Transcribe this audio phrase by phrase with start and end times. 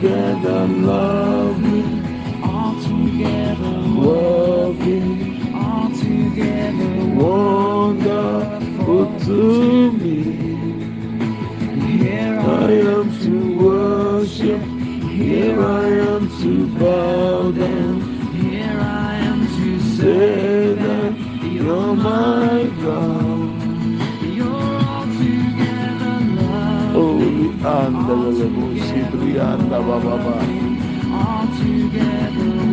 [0.00, 1.84] altogether lovely,
[2.42, 3.74] altogether
[5.54, 6.90] all together.
[7.22, 10.18] Wonderful to me.
[11.98, 13.08] Here I am.
[13.20, 14.62] to worship,
[15.10, 18.00] here I am to bow down,
[18.40, 21.12] here I am to say that
[21.42, 22.39] you're my
[27.62, 30.34] Holy Andalabo Sibrianda Baba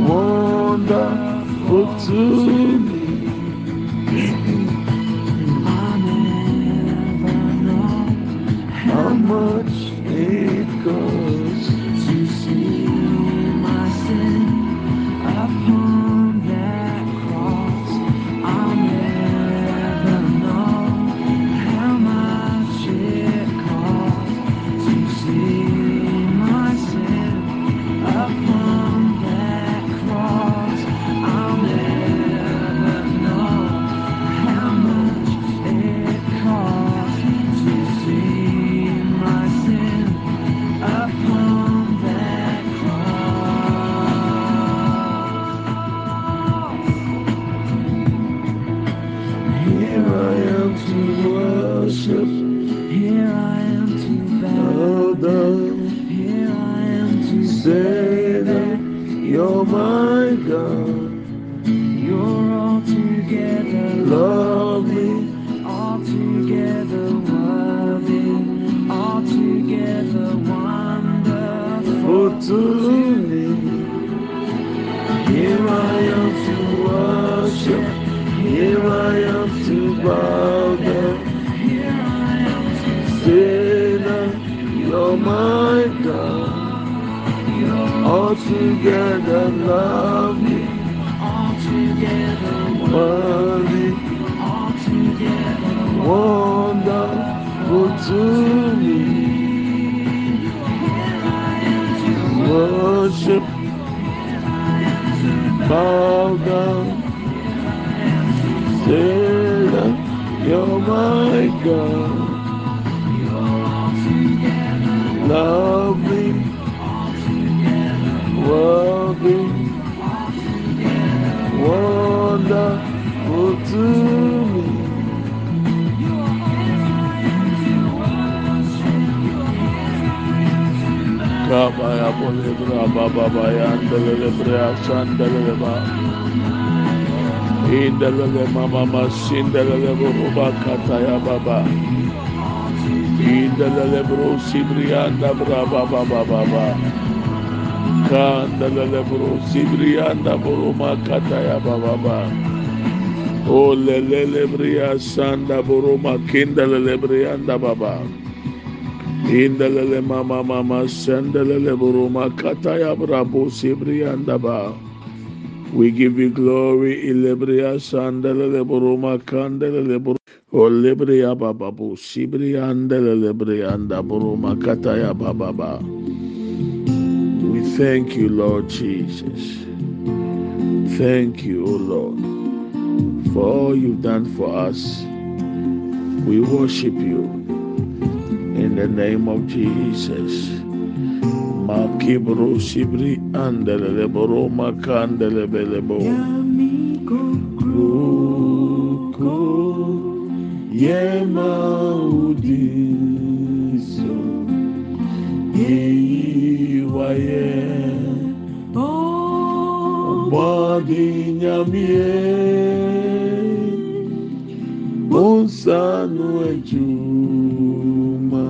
[0.08, 2.77] Wonderful to
[60.18, 65.14] my God You're altogether Lovely
[65.64, 68.28] altogether worthy,
[68.90, 72.60] altogether wonderful for to
[73.30, 73.48] me.
[75.34, 76.56] Here I am to
[76.88, 77.86] worship
[78.46, 81.18] Here I am to bow down.
[81.68, 82.92] Here I am to
[83.24, 84.32] Say that
[84.78, 85.97] you're God
[88.08, 90.64] you're Altogether lovely.
[91.20, 92.58] Altogether
[92.94, 93.92] Worthy
[94.40, 95.76] altogether
[96.08, 98.22] wonderful to
[98.78, 99.04] me.
[102.50, 103.46] Worship,
[105.68, 106.88] bow down,
[108.86, 109.96] say that
[110.48, 112.38] you're my God.
[115.28, 116.28] Lovely,
[118.48, 119.42] worthy,
[121.66, 123.84] wonderful to
[124.54, 124.66] me.
[131.48, 135.74] Kabaya bolebra baba bayan delele brea sandelele ba.
[137.72, 138.86] Indelele mama
[140.00, 141.60] buruba kataya baba.
[145.40, 147.07] Bra baba baba ba.
[148.10, 152.20] Kandelele bro sibrianda buruma kataya baba ba.
[153.48, 158.02] O lelele brea sanda buruma kindelele brianda baba.
[159.28, 164.74] Indelele mama mama sendelele buruma kataya brabo sibrianda ba.
[165.74, 170.18] We give you glory, ilebria sandelele buruma kandelele bur.
[170.54, 175.80] Olebria baba bu sibriandelele brianda buruma kataya baba ba.
[175.84, 175.97] We
[177.78, 179.58] thank you, Lord Jesus.
[180.98, 182.18] Thank you, O Lord,
[183.32, 185.04] for all you've done for us.
[186.26, 187.24] We worship you
[188.58, 190.50] in the name of Jesus.
[191.70, 196.02] Makibro sibri andele boro makandele belebo.
[197.58, 199.38] Kruko
[200.74, 201.54] yema
[202.10, 203.18] udiso
[206.98, 207.46] wayɛ
[210.32, 211.04] bɔde
[211.40, 212.10] nyamie.
[215.10, 215.82] Bonsa
[216.16, 218.46] no adwuma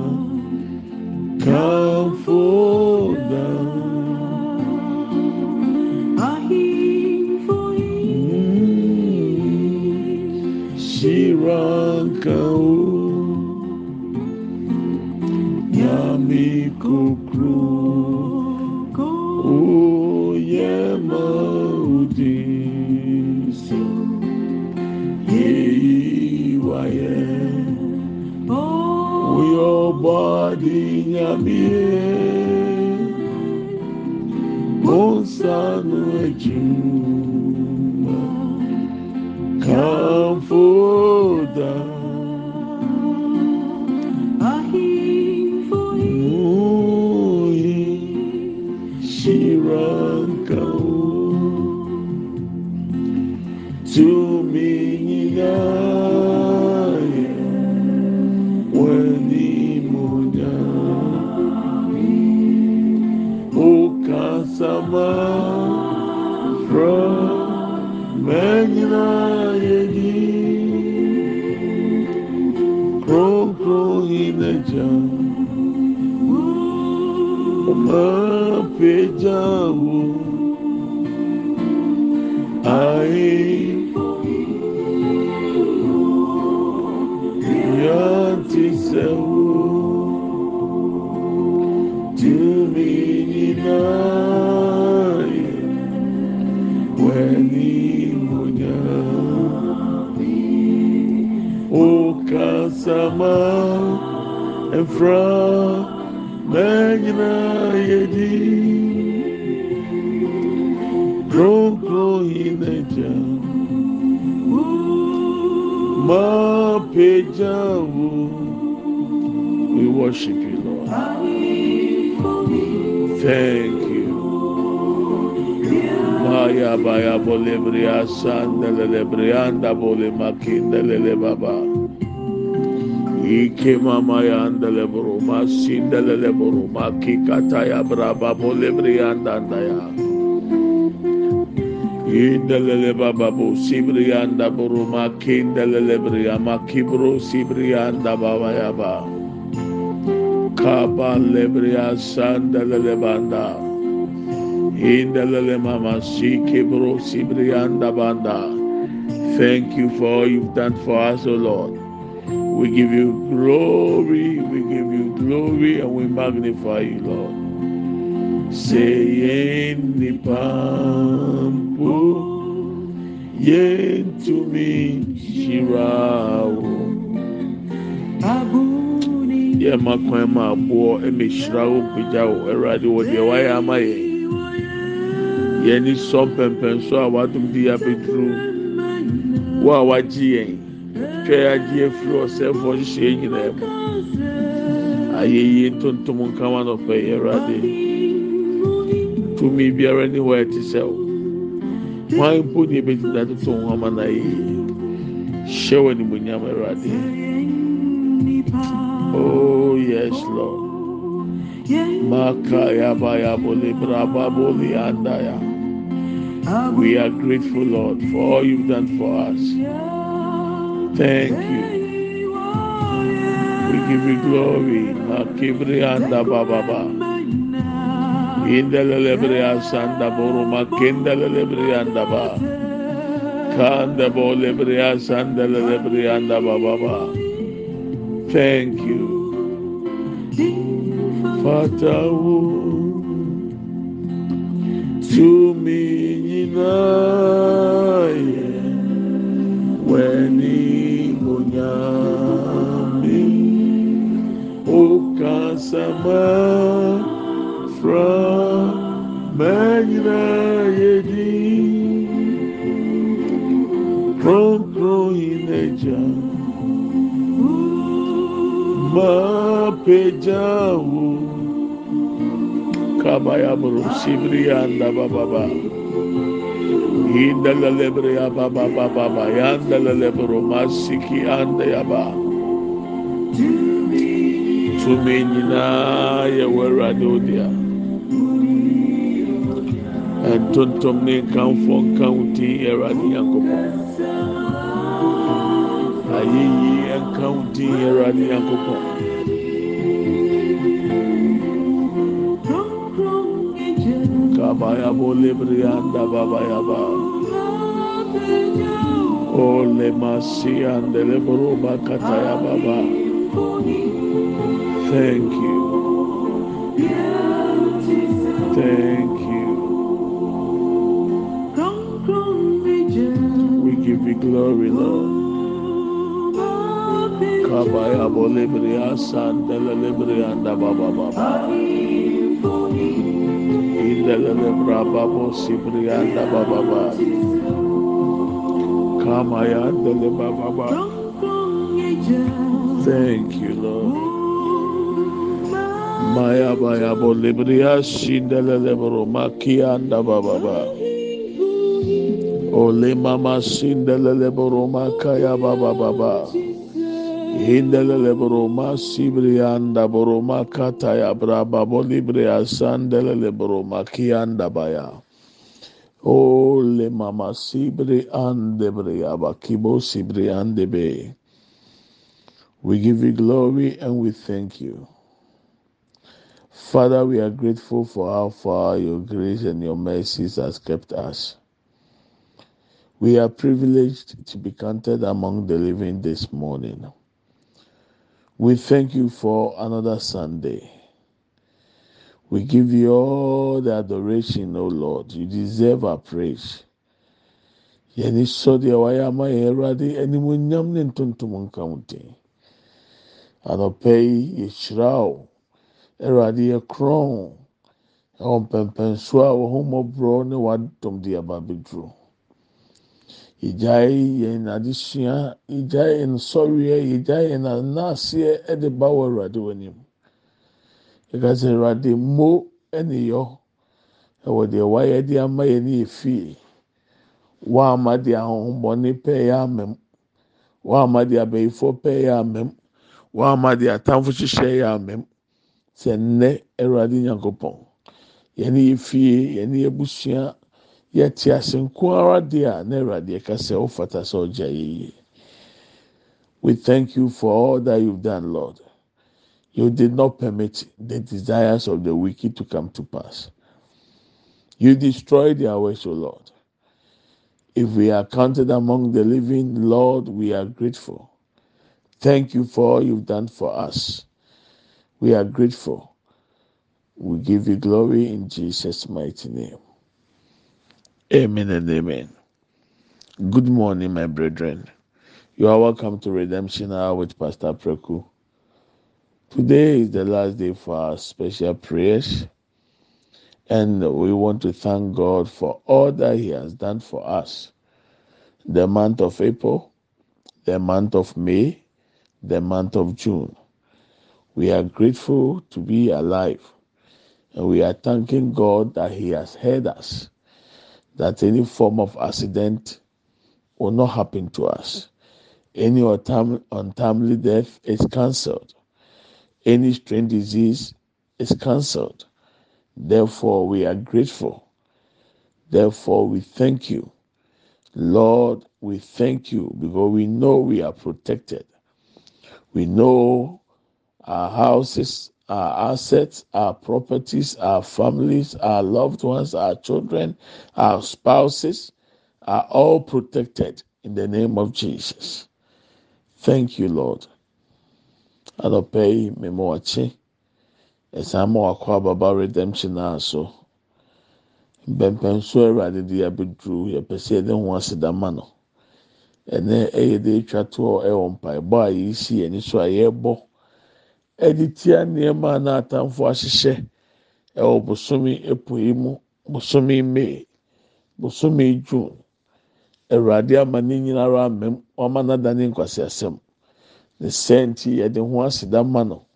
[92.18, 92.94] Tumi
[93.30, 93.98] ninaye
[96.98, 97.76] Weni
[98.28, 98.80] munya
[101.72, 103.38] Okasama
[104.74, 105.28] Efra
[106.52, 107.34] Menyina
[107.90, 108.34] yedi.
[111.30, 113.14] Kron kron ineja
[116.08, 118.10] Ma pejawo
[119.76, 120.47] We worship
[123.28, 124.08] Thank you.
[126.24, 131.60] Maya baya bolebria sandele brianda bole makindele baba.
[133.28, 139.92] Ike mama yandele bro masindele bro makikata ya braba bolebrianda ndaya
[142.08, 149.17] Indelele baba bo sibrianda bro makindele bria makibro sibrianda baba ya ba
[150.58, 153.68] Kaba lebria sandele banda
[154.78, 158.48] Indelele mama sike bro sibrianda banda.
[159.36, 161.72] Thank you for all you've done for us, O Lord.
[162.28, 168.54] We give you glory, we give you glory, and we magnify you, Lord.
[168.54, 171.98] Say yen pampo
[173.34, 176.62] yen to me shirao.
[179.68, 183.76] Yẹ ma kwan ma aboɔ ɛmɛ hyira wo mpagya wo ɛwurade wɔ deɛ wayɛ ama
[183.84, 183.96] yɛ.
[185.68, 188.32] Yɛn ni sɔ mpɛmpɛnso a wadum di abɛduru
[189.62, 190.52] wo a wagye yɛn
[191.26, 193.66] twɛ agye efiri ɔsɛfo hyehyɛ nyinaa mu.
[195.20, 197.58] Ayɛyie ntontom nkama nɔpɛ yɛ ɛwurade.
[199.36, 200.96] Tumi biara ni hɔ ɛte sɛ wo.
[202.16, 204.32] Hwan mpo ni ebegyina toto ho ama na yie.
[205.44, 206.88] Hyɛ wɔ animonyam ɛwurade.
[209.14, 210.68] Oh yes Lord.
[212.08, 215.38] Makaya braba boli andaya.
[216.78, 219.42] We are grateful, Lord, for all you've done for us.
[220.98, 221.78] Thank you.
[223.68, 224.94] We give you glory.
[224.96, 226.88] Makibri anda bababa.
[228.48, 232.40] Indelelebre asanda boru makindelebre anda ba.
[233.58, 237.12] Kanda bolebre asanda lebre anda bababa.
[238.32, 239.17] Thank you.
[241.48, 242.38] Fatawu
[245.10, 245.84] tumi
[246.26, 247.72] nyinaye
[249.90, 250.60] weni
[251.36, 253.24] onyami
[254.82, 256.26] okasama
[257.78, 258.12] fra
[259.38, 260.22] manyina
[260.80, 261.34] yedi
[264.20, 266.02] kronkron ineja
[268.94, 269.16] ma
[269.86, 270.97] pejawo
[273.28, 275.52] kabaya bro sibri anda baba
[277.12, 282.08] indala lebre ya baba baba yanda lebro masiki anda ya ba.
[284.80, 287.48] Tumi nyinaa yɛ wɔ awurade odia
[290.40, 293.66] ntontom ne nkanfo nka wo din awurade nyankopɔn
[296.16, 299.17] ayeyi nka wo din awurade nyankopɔn
[304.58, 306.82] kabaya bo lebre anda baba ya ba.
[309.38, 312.78] O le masi ande lebro bakata ya baba.
[314.90, 315.58] Thank you.
[318.58, 319.46] Thank you.
[323.62, 325.14] We give you glory lord.
[327.46, 332.27] Kabaya bo lebre asande lebre anda baba baba
[334.08, 336.84] Indelele braba bo sibri anda baba ba.
[339.04, 340.68] Kamaya dele baba.
[342.88, 344.00] Thank you, Lord.
[346.16, 350.58] Maya baya bo libriya shindelele bro makia anda baba ba.
[352.56, 356.47] Ole mama sindelele bro makaya baba
[357.48, 357.60] baba.
[357.60, 364.50] Indelele bro ma sibri anda bro makata ya braba bo libriya sandelele bro makia anda
[364.50, 365.02] baya.
[366.04, 371.16] Ole mama sibri ande briaba kibo sibri ande be.
[372.64, 374.88] We give you glory and we thank you.
[376.52, 381.38] Father, we are grateful for how far your grace and your mercies has kept us.
[383.00, 386.92] We are privileged to be counted among the living this morning.
[388.38, 390.70] We thank you for another Sunday.
[392.30, 395.12] We give you all the adoration, O Lord.
[395.14, 396.64] You deserve our praise.
[397.98, 402.16] Yɛni sɔ deɛ wayɛ ama yɛn Awurade animuonyam ne ntontom nka wo din.
[403.46, 405.28] Anɔpɛ yi yɛhyira wo.
[406.00, 407.34] Awurade yɛ korɔn.
[408.20, 411.42] Ɛwɔ mpɛmpɛnso a wɔn ho mmɔborɔ ne wadom de aba.
[413.44, 419.76] Yɛgyae yɛn adesua, yɛgyae yɛn nsɔreɛ, yɛgyae yɛn anaaseɛ de ba wɔ Awurade w'anim.
[421.14, 423.38] Yɛka sɛ Awurade mo ne yɔ
[424.26, 426.38] ɛwɔ deɛ wayɛ de ama yɛn ne yɛ fie.
[427.46, 429.78] Wama deɛ ahohommɔne pɛɛ amam.
[430.64, 432.50] Wama deɛ abɛyifoɔ pɛɛ amam.
[433.14, 435.06] Wama deɛ atamfo hyehyɛ yɛ amam.
[435.78, 437.56] Sɛ nnɛ Awurade Nyankopɔn,
[438.38, 440.36] yɛ fie, yɛne yɛ busua,
[440.94, 443.56] yɛte ase nko ara deɛ a na Awurade yɛka sɛ
[444.04, 444.94] sɛ ɔgya.
[446.42, 448.60] We thank you for all that you've done, Lord.
[449.54, 453.32] You did not permit the desires of the wicked to come to pass.
[454.58, 456.32] You destroyed their ways O Lord.
[457.56, 461.12] If we are counted among the living, Lord, we are grateful.
[462.02, 464.06] Thank you for all you've done for us.
[465.00, 465.96] We are grateful.
[466.98, 469.58] We give you glory in Jesus' mighty name.
[471.14, 472.10] Amen and amen.
[473.30, 474.70] Good morning, my brethren.
[475.36, 478.06] You are welcome to Redemption Hour with Pastor Preku.
[479.30, 482.28] Today is the last day for our special prayers,
[483.50, 487.54] and we want to thank God for all that He has done for us.
[488.46, 489.72] The month of April,
[490.46, 491.64] the month of May,
[492.24, 493.36] the month of June.
[494.36, 496.44] We are grateful to be alive,
[497.34, 500.10] and we are thanking God that He has heard us,
[500.98, 502.82] that any form of accident
[503.58, 504.90] will not happen to us.
[505.56, 505.82] Any
[506.52, 508.54] untimely death is cancelled.
[509.46, 510.74] Any strange disease
[511.18, 512.06] is cancelled.
[512.76, 514.48] Therefore, we are grateful.
[515.50, 516.92] Therefore, we thank you.
[517.74, 521.46] Lord, we thank you because we know we are protected.
[522.54, 523.42] We know
[524.04, 530.18] our houses, our assets, our properties, our families, our loved ones, our children,
[530.56, 531.72] our spouses
[532.24, 535.28] are all protected in the name of Jesus.
[536.18, 537.08] Thank you, Lord.
[538.40, 539.94] Anɔpɛ yi, mmemme wakye,
[540.94, 543.32] ɛsan ma wakɔ ababa redemption naa so.
[544.68, 548.28] Mpɛmpɛnso Awurade de abɛduru, yɛpɛ sɛ yɛde ho aseda ma no.
[549.32, 553.27] Ɛnɛ ɛyɛ de atwa toɔ ɛwɔ mpaebɔ a yɛresi yɛn so a yɛrebɔ
[554.26, 556.54] ɛde tia nneɛma a n'atamfo ahyehyɛ
[557.36, 558.14] ɛwɔ bosomi
[558.66, 558.98] yi mu,
[559.30, 560.26] bosomi May,
[561.00, 561.98] bosomi June.
[562.90, 566.20] Awurade ama ne nyinara amam, wama n'ada ne nkwasiasɛm.
[567.00, 569.08] Ne sɛ nti yɛde ho aseda ma no.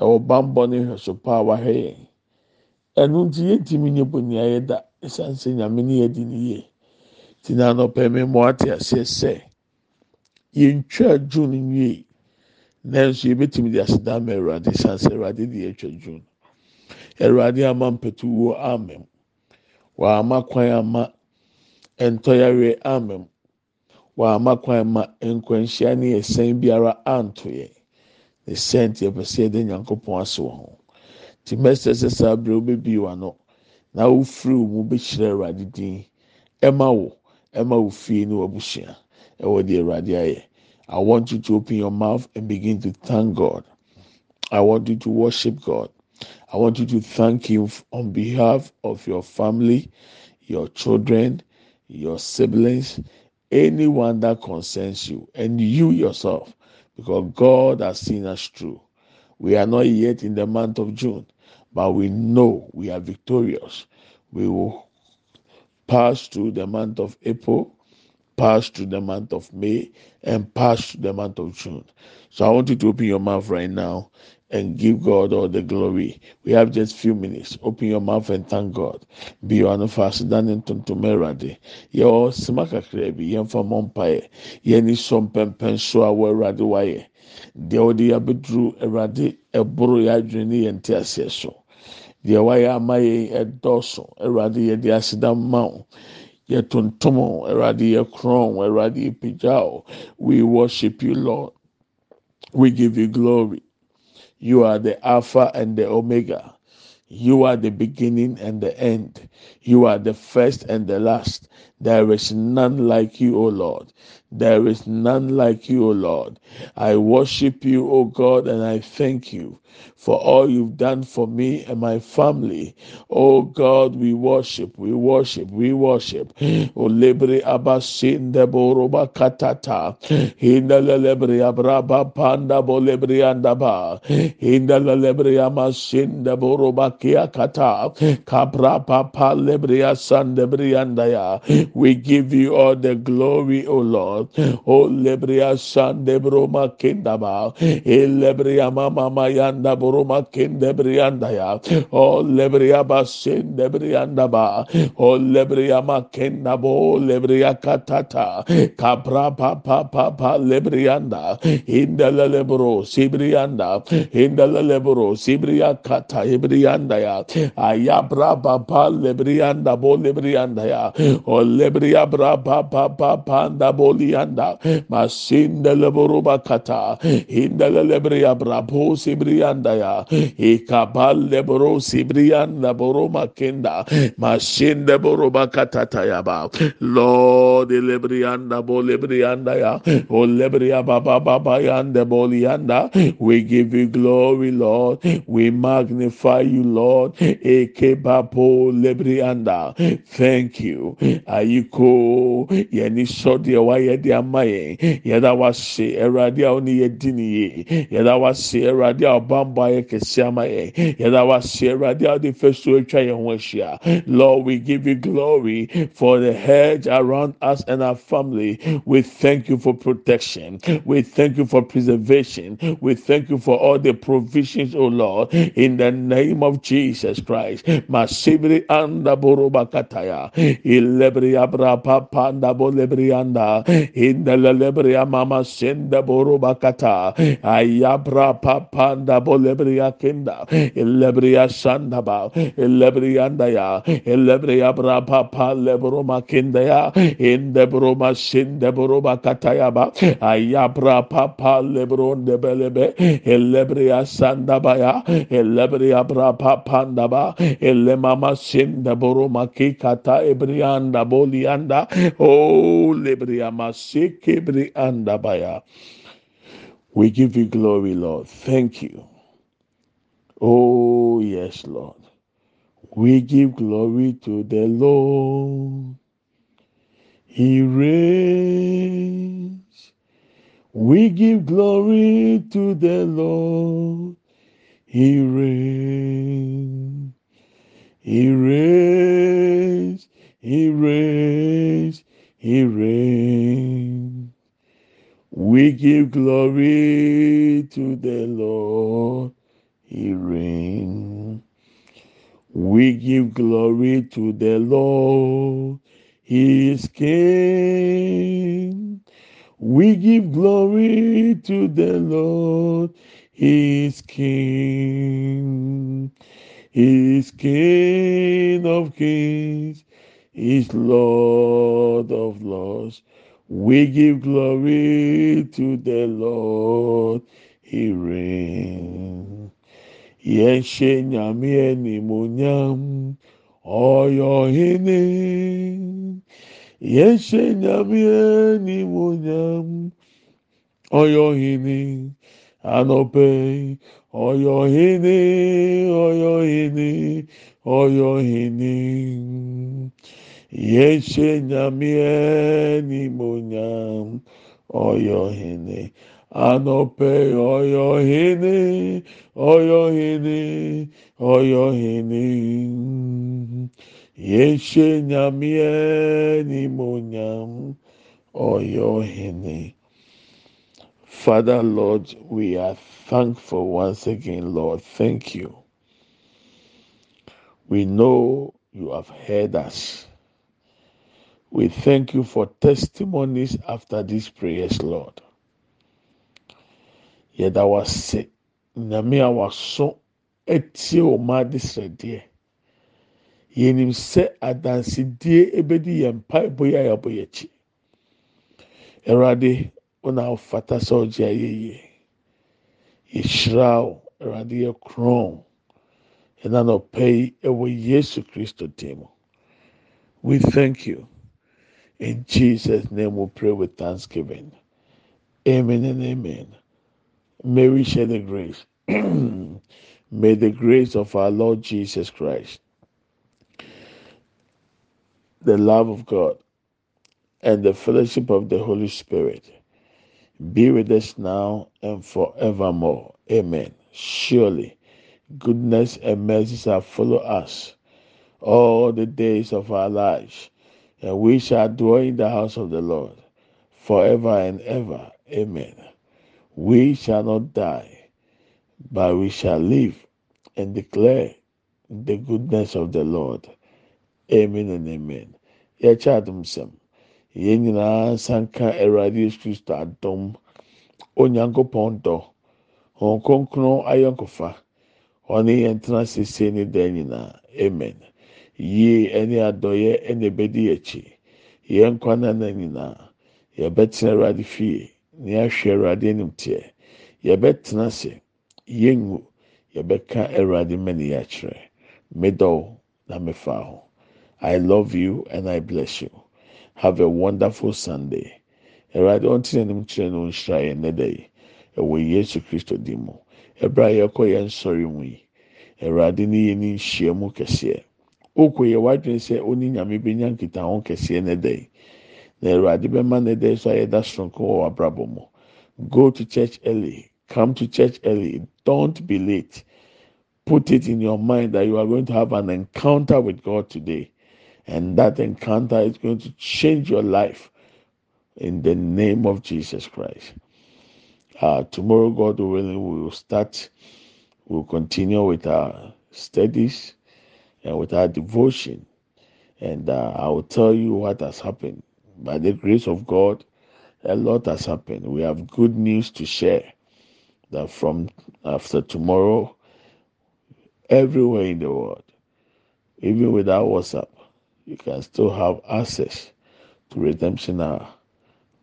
[0.00, 1.96] ɛwɔ bambɔ ne hwɛso pa a yɛn
[3.00, 6.66] ɛnu nti yɛntumi nye bɔ nea yɛda esan sɛ nyame ne yɛ di ne yie
[7.42, 9.32] ti anɔpɛ mi ate aseɛ sɛ
[10.54, 12.04] yɛntwa june nwie
[12.84, 16.22] nanso yɛbɛtumi de aseda ama awurade esan sɛ awurade de yɛtwa june
[17.20, 19.04] awurade ama mpɛtuwo amem
[19.96, 21.12] wama kwan ama
[21.98, 23.26] ntɔyare amem
[24.16, 27.70] wama kwan ama nkwanhyia ne ɛsɛn biara anto yɛn.
[28.46, 30.78] ne sɛnti ɛpɛ sɛ yɛde nyankopɔn ase wɔ ho.
[31.44, 33.36] Te mɛsɛ sɛ saa abiri wobɛbi w'ano
[33.94, 36.04] na wofiri wo mu bɛkyerɛ awurade din
[36.62, 37.16] ɛma wo
[37.54, 38.96] ɛma wo fie ne w'abusua.
[39.40, 40.42] Ɛwɔ deɛ awurade ayɛ.
[40.92, 43.64] I want you to open your mouth and begin to thank god
[44.52, 45.90] i want you to worship god
[46.52, 49.90] i want you to thank him on behalf of your family
[50.42, 51.40] your children
[51.88, 53.00] your siblings
[53.52, 56.54] anyone that concerns you and you yourself
[56.96, 58.80] because God has seen us through.
[59.38, 61.26] We are not yet in the month of June,
[61.72, 63.86] but we know we are victorious.
[64.32, 64.88] We will
[65.86, 67.74] pass through the month of April,
[68.42, 69.88] pass through the month of May,
[70.24, 71.84] and pass through the month of June.
[72.30, 74.10] So I want you to open your mouth right now
[74.50, 76.20] and give God all the glory.
[76.44, 77.56] We have just few minutes.
[77.62, 79.06] Open your mouth and thank God.
[79.46, 81.56] Be on fast than in Tuntumerade.
[81.92, 84.28] Yo smaka krebi, yen for mompae,
[84.64, 87.06] yeni som pempen so a werade waye.
[87.56, 91.54] Deɛ ɔde abɛduru awurade ɛboro yɛ adwene ne yɛn te aseɛ so
[92.26, 93.30] deɛ wayɛ ama yɛn
[93.60, 94.02] ɛdɔɔso
[96.48, 96.62] yɛ
[97.48, 99.82] awurade yɛ korɔn awurade yɛ pagyaw
[100.18, 101.52] we worship you lord
[102.54, 103.62] we give you glory
[104.38, 106.54] you are the Alpha and the Omega.
[107.08, 109.28] You are the beginning and the end.
[109.64, 111.48] You are the first and the last.
[111.80, 113.92] There is none like you, O Lord.
[114.30, 116.38] There is none like you, O Lord.
[116.76, 119.58] I worship you, O God, and I thank you
[119.96, 122.74] for all you've done for me and my family.
[123.10, 126.32] O God, we worship, we worship, we worship.
[126.40, 126.88] O
[129.14, 129.96] katata.
[130.38, 130.80] Hinda
[131.52, 134.00] abraba panda andaba.
[134.40, 134.80] Hinda
[135.46, 136.24] amasin
[136.98, 137.92] kia kata.
[139.52, 141.40] Lebre asan de briandaya.
[141.74, 144.28] We give you all the glory, O Lord.
[144.66, 147.52] O lebre asan de broma kindaba.
[147.60, 150.72] E lebre amama mayanda boroma kende
[151.32, 151.58] ya
[151.92, 154.64] o lebria basin debrianda ba
[154.96, 158.44] o lebria makenda bo lebria katata
[158.76, 163.70] kapra pa pa pa pa lebrianda indala lebro sibrianda
[164.12, 167.16] indala lebro sibria kata ibrianda ya
[167.56, 168.88] ayabra pa pa
[169.42, 170.92] lebrianda bo lebrianda ya.
[171.26, 176.98] O lebria bra pa pa pa pa nda bolianda masinda lebro bakata.
[177.28, 180.04] Indala lebria bra po sibrianda ya.
[180.38, 183.84] Ikabal lebro sibrianda boroma kenda
[184.18, 186.48] masinde boroba katata yaba
[186.80, 189.80] lord lebrianda bo lebrianda ya.
[190.10, 194.98] O lebria baba baba yanda bolianda we give you glory lord.
[195.26, 197.14] We magnify you lord.
[197.16, 199.31] Ekebapo lebrianda
[200.06, 200.96] thank you.
[201.28, 207.22] Ayiko yɛni sɔdeɛ wayɛ de ama yɛn yɛda wase awurade a ɔne yɛ di ne
[207.22, 210.72] yie yɛda wase awurade a ɔbambɔ ayɛ kɛse ama yɛn
[214.06, 218.60] lord we give you glory for the hedge around us and our family.
[218.84, 220.60] We thank you for protection.
[220.84, 222.58] We thank you for preservation.
[222.80, 225.32] We thank you for all the provisions o lord.
[225.34, 227.64] In the name of jesus christ.
[227.66, 230.20] Masibri anda boroba kataya
[230.76, 233.62] ilebri abra papa anda bolebri anda
[233.94, 237.14] in the lebri mama senda boroba kata
[237.56, 240.36] ayabra papa anda bolebria kenda
[240.76, 242.18] elebria sandaba
[242.56, 243.82] elebrianda ya.
[244.06, 246.92] Elebria brapa pa lebroma kenda ya.
[247.18, 249.92] Inde broma sinde broma kataya ba.
[250.20, 255.02] Ayabra papa lebron de belebe elebria sandaba ya.
[255.30, 261.88] Elebria brapa pandaba elemama sinde broma kikata ebrianda bolianda
[262.20, 265.60] oh lebria masike brianda baya
[266.94, 268.28] we give you glory, Lord.
[268.28, 269.06] Thank you.
[270.40, 271.96] Oh, yes, Lord.
[272.96, 275.96] We give glory to the Lord.
[277.26, 277.92] He reigns.
[280.72, 284.16] We give glory to the Lord.
[284.86, 286.71] He reigns.
[288.02, 290.08] He reigns.
[290.40, 292.04] He reigns.
[292.38, 294.32] He reigns.
[295.32, 299.32] We give glory to the Lord.
[299.84, 301.42] He reigns.
[302.52, 305.80] We give glory to the Lord.
[306.22, 308.22] He is King.
[309.58, 312.92] We give glory to the Lord.
[313.32, 315.32] He is King.
[316.72, 319.84] He is King of kings.
[320.32, 323.02] He is Lord of lords.
[323.48, 327.22] We give glory to the Lord.
[327.62, 329.52] He reigns.
[330.24, 333.16] Yɛnhyɛ nyame animuonyam.
[333.66, 336.22] Ɔyɛ ɔhene.
[336.82, 338.00] Yɛnhyɛ nyame
[338.58, 339.92] animuonyam.
[340.92, 342.12] Ɔyɛ ɔhene.
[342.64, 343.26] anɔpɛ
[344.14, 345.16] ɔyɔhene
[346.04, 346.88] ɔyɔhene
[347.66, 348.72] ɔyɔhene
[350.72, 352.10] yɛhyɛ nyameɛ
[352.88, 354.20] nimonyam
[354.70, 355.80] ɔyɔhene
[356.32, 357.10] anɔpɛ
[357.52, 358.54] ɔyɔhene
[359.36, 360.38] ɔyɔhene
[361.18, 362.22] ɔyɔhene
[364.30, 365.70] yɛhyɛ nyameɛ
[366.50, 367.50] nimonyam
[368.34, 369.74] ɔyɔhene
[371.22, 372.74] Father, Lord, we are
[373.06, 374.82] thankful once again, Lord.
[374.82, 375.56] Thank you.
[377.68, 380.06] We know you have heard us.
[381.50, 385.20] We thank you for testimonies after these prayers, Lord.
[387.38, 388.28] Yɛda wase
[388.76, 389.98] nyame a waso
[390.46, 392.22] etie ɔma ade srɛdeɛ.
[393.56, 397.28] Yɛnim sɛ adansidie ebedi yɛn mpaebɔ yi a yɛabɔ yɛn
[399.06, 399.72] akyi.
[400.04, 401.80] Wɔn a ɔfata sɛ ɔgye ayɛ yie.
[403.12, 405.44] Yɛhyira wo, Awurade yɛ korɔn.
[406.44, 409.06] Ɛna nɔpɛ yi ɛwɔ Yesu Kristo dim.
[410.22, 411.08] We thank you.
[411.98, 414.52] In Jesus' name we pray with thanksgiving.
[415.48, 416.56] Amen and amen.
[417.44, 418.64] May we share the grace.
[418.88, 422.60] May the grace of our Lord Jesus Christ,
[425.42, 426.38] the love of God,
[427.42, 429.50] and the fellowship of the Holy Spirit
[430.52, 433.14] be with us now and forevermore.
[433.30, 433.74] Amen.
[433.92, 434.76] Surely,
[435.38, 437.74] goodness and mercy shall follow us
[438.40, 440.50] all the days of our lives,
[441.00, 443.16] and we shall dwell in the house of the Lord
[443.70, 445.10] forever and ever.
[445.30, 445.74] Amen.
[446.56, 448.10] We shall not die,
[448.90, 450.06] but we shall live
[450.56, 451.34] and declare
[451.90, 453.48] the goodness of the Lord.
[454.32, 455.36] Amen and amen.
[455.82, 456.72] Adom sɛm.
[457.34, 460.34] Yɛn nyinaa nsanka Awurade Yesu Kristo adom.
[461.16, 462.16] Onyankopɔn dɔ.
[463.00, 464.50] Wɔn kronkron ayɔnkofa.
[465.28, 467.40] Ɔne yɛn tena sese ne dan nyinaa.
[467.58, 467.96] Amen.
[468.56, 471.02] Yie ɛne adɔyɛ ɛna ebedi akyi.
[471.68, 473.08] Yɛn nkwa nana nyinaa.
[473.56, 474.90] Yɛbɛtena Awurade fie.
[475.18, 476.62] Ne ahwɛ Awurade anim teɛ.
[477.24, 478.20] Yɛbɛtena ase.
[478.68, 479.22] Yɛngu.
[479.74, 481.56] Yɛbɛka Awurade mani akyerɛ.
[482.14, 482.76] Medɔw
[483.08, 483.82] na mefa ho.
[484.42, 486.10] I love you and I bless you.
[486.74, 488.40] Have a wonderful Sunday.
[488.94, 491.26] Awurade ɔntena anim kyerɛ no nhyira yɛn nnɛ da yi.
[491.76, 493.12] Ɛwɔ Yesu Kristo din mu.
[493.60, 495.22] Ɛbrɛ a yɛkɔ yɛn nsɔre mu yi.
[495.80, 497.82] Awurade ne yɛn ni nhyia mu kɛseɛ.
[498.36, 501.68] Okɔ yɛ wadwene sɛ ɔne nyame benya nkitaho kɛseɛ nnɛ da yi.
[502.42, 505.22] Na Awurade bɛma nnɛ da yi so a yɛda soronko wɔ w'abrabɔ mu.
[505.88, 507.10] Go to church early.
[507.28, 508.42] Come to church early.
[508.64, 509.64] Don't be late.
[510.44, 513.70] Put it in your mind that you are going to have an encounter with God
[513.70, 514.11] today.
[514.66, 517.50] And that encounter is going to change your life
[518.36, 520.34] in the name of Jesus Christ.
[521.40, 523.68] Uh, tomorrow, God willing, we will start,
[524.46, 526.94] we'll continue with our studies
[527.64, 528.86] and with our devotion.
[529.60, 531.82] And uh, I will tell you what has happened.
[532.18, 533.44] By the grace of God,
[534.04, 535.06] a lot has happened.
[535.06, 536.72] We have good news to share
[537.50, 538.08] that from
[538.44, 539.54] after tomorrow,
[540.90, 542.02] everywhere in the world,
[542.98, 544.08] even without WhatsApp,
[544.66, 546.30] you can still have access
[546.90, 547.86] to redemption hour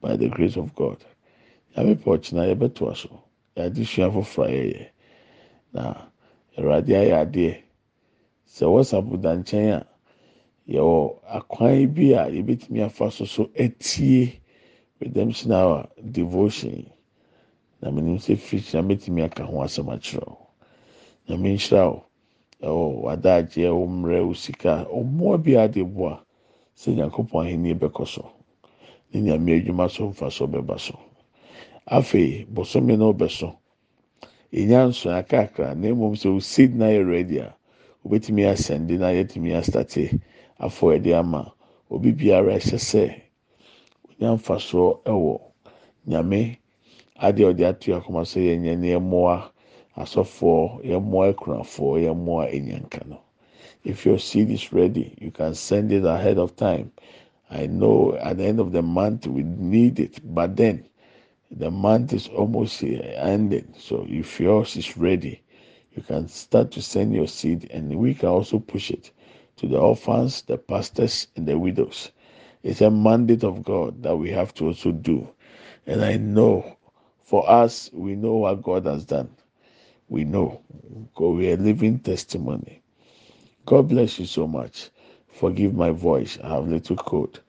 [0.01, 0.97] by the grace of God.
[1.75, 3.23] Nyame pɛ ɔkyena yɛbɛtoa so.
[3.55, 4.87] Yɛade sua foforɔ a yɛyɛ.
[5.73, 5.95] Na
[6.57, 7.61] Awurade ayɛ adeɛ.
[8.47, 9.87] Sɛ WhatsApp da nkyɛn a,
[10.71, 14.39] yɛwɔ akwan bi a yɛbɛtumi afa so so etie
[14.99, 16.93] redemption hour devotion yi.
[17.81, 20.47] Na menim sɛ firi na mɛtumi aka ho asɛm akyerɛ wo.
[21.27, 22.05] Nyame nhyira wo.
[22.67, 26.23] Ɛwɔ w'adagye ɛwɔ mmerɛ wo sika ɔmmoa bi ade boa
[26.75, 28.31] sɛ nyankopɔn ahenni bɛkɔ so
[29.13, 30.99] ne nyame adwuma so mfa so bɛba so.
[31.89, 33.55] Afei bosome no bɛso.
[34.53, 37.55] Enya nsoa kakra na mmom sɛ o seed na yɛ ready a
[38.05, 40.19] obetumi asɛnde na yɛtumi astate
[40.59, 41.51] afɔ ɛde ama.
[41.89, 43.21] Obi biara ɛhyɛ sɛ
[44.09, 45.41] onya mfasoɔ ɛwɔ
[46.07, 46.57] nyame
[47.19, 49.49] adeɛ ɔde ato akoma so yɛ nyɛ ne ɛmoa
[49.99, 53.19] asɔfoɔ yɛmmoa akunafoɔ yɛmmoa enyanka no.
[53.83, 56.91] If your seed is ready you can send it ahead of time.
[57.49, 60.85] I know at the end of the month we need it but then
[61.51, 63.73] the month is almost ending.
[63.77, 65.41] So if yours is ready
[65.93, 69.11] you can start to send your seed and we can also push it
[69.57, 72.11] to the orphans the pastors and the widows.
[72.63, 75.27] It's a mandate of god that we have to also do.
[75.85, 76.77] And i know
[77.21, 79.29] for us we know what god has done
[80.09, 80.61] we know.
[81.13, 82.83] Because we are living testimony.
[83.65, 84.89] God bless you so much.
[85.31, 86.37] Forgive my voice.
[86.43, 87.41] I have little cold.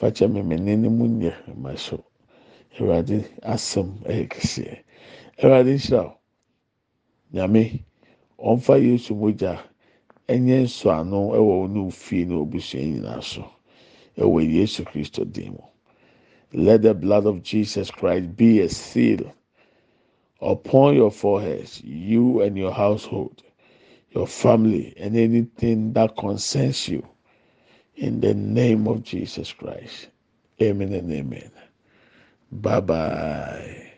[0.00, 2.04] Fakyɛ me me nene mu nyɛ ma so
[2.78, 4.74] awurade asɛm ɛyɛ kɛseɛ
[5.42, 6.14] awurade nhyira wo
[7.32, 7.84] nyame
[8.38, 9.60] ɔmfa yesu mogya
[10.28, 13.44] ɛnyɛ nsɔano ɛwɔ wo ne wo fie ne obusua nyinaa so.
[14.16, 15.64] Ɛwɔ yesu kristo dim mu.
[16.52, 19.32] Let the blood of jesus christ be a seal
[20.42, 23.42] upon your foreheads you and your household
[24.12, 27.06] your family and anything that concerns you
[27.96, 30.08] in the name of jesus christ.
[30.62, 31.50] Amen and amen.
[32.52, 33.89] Bye bye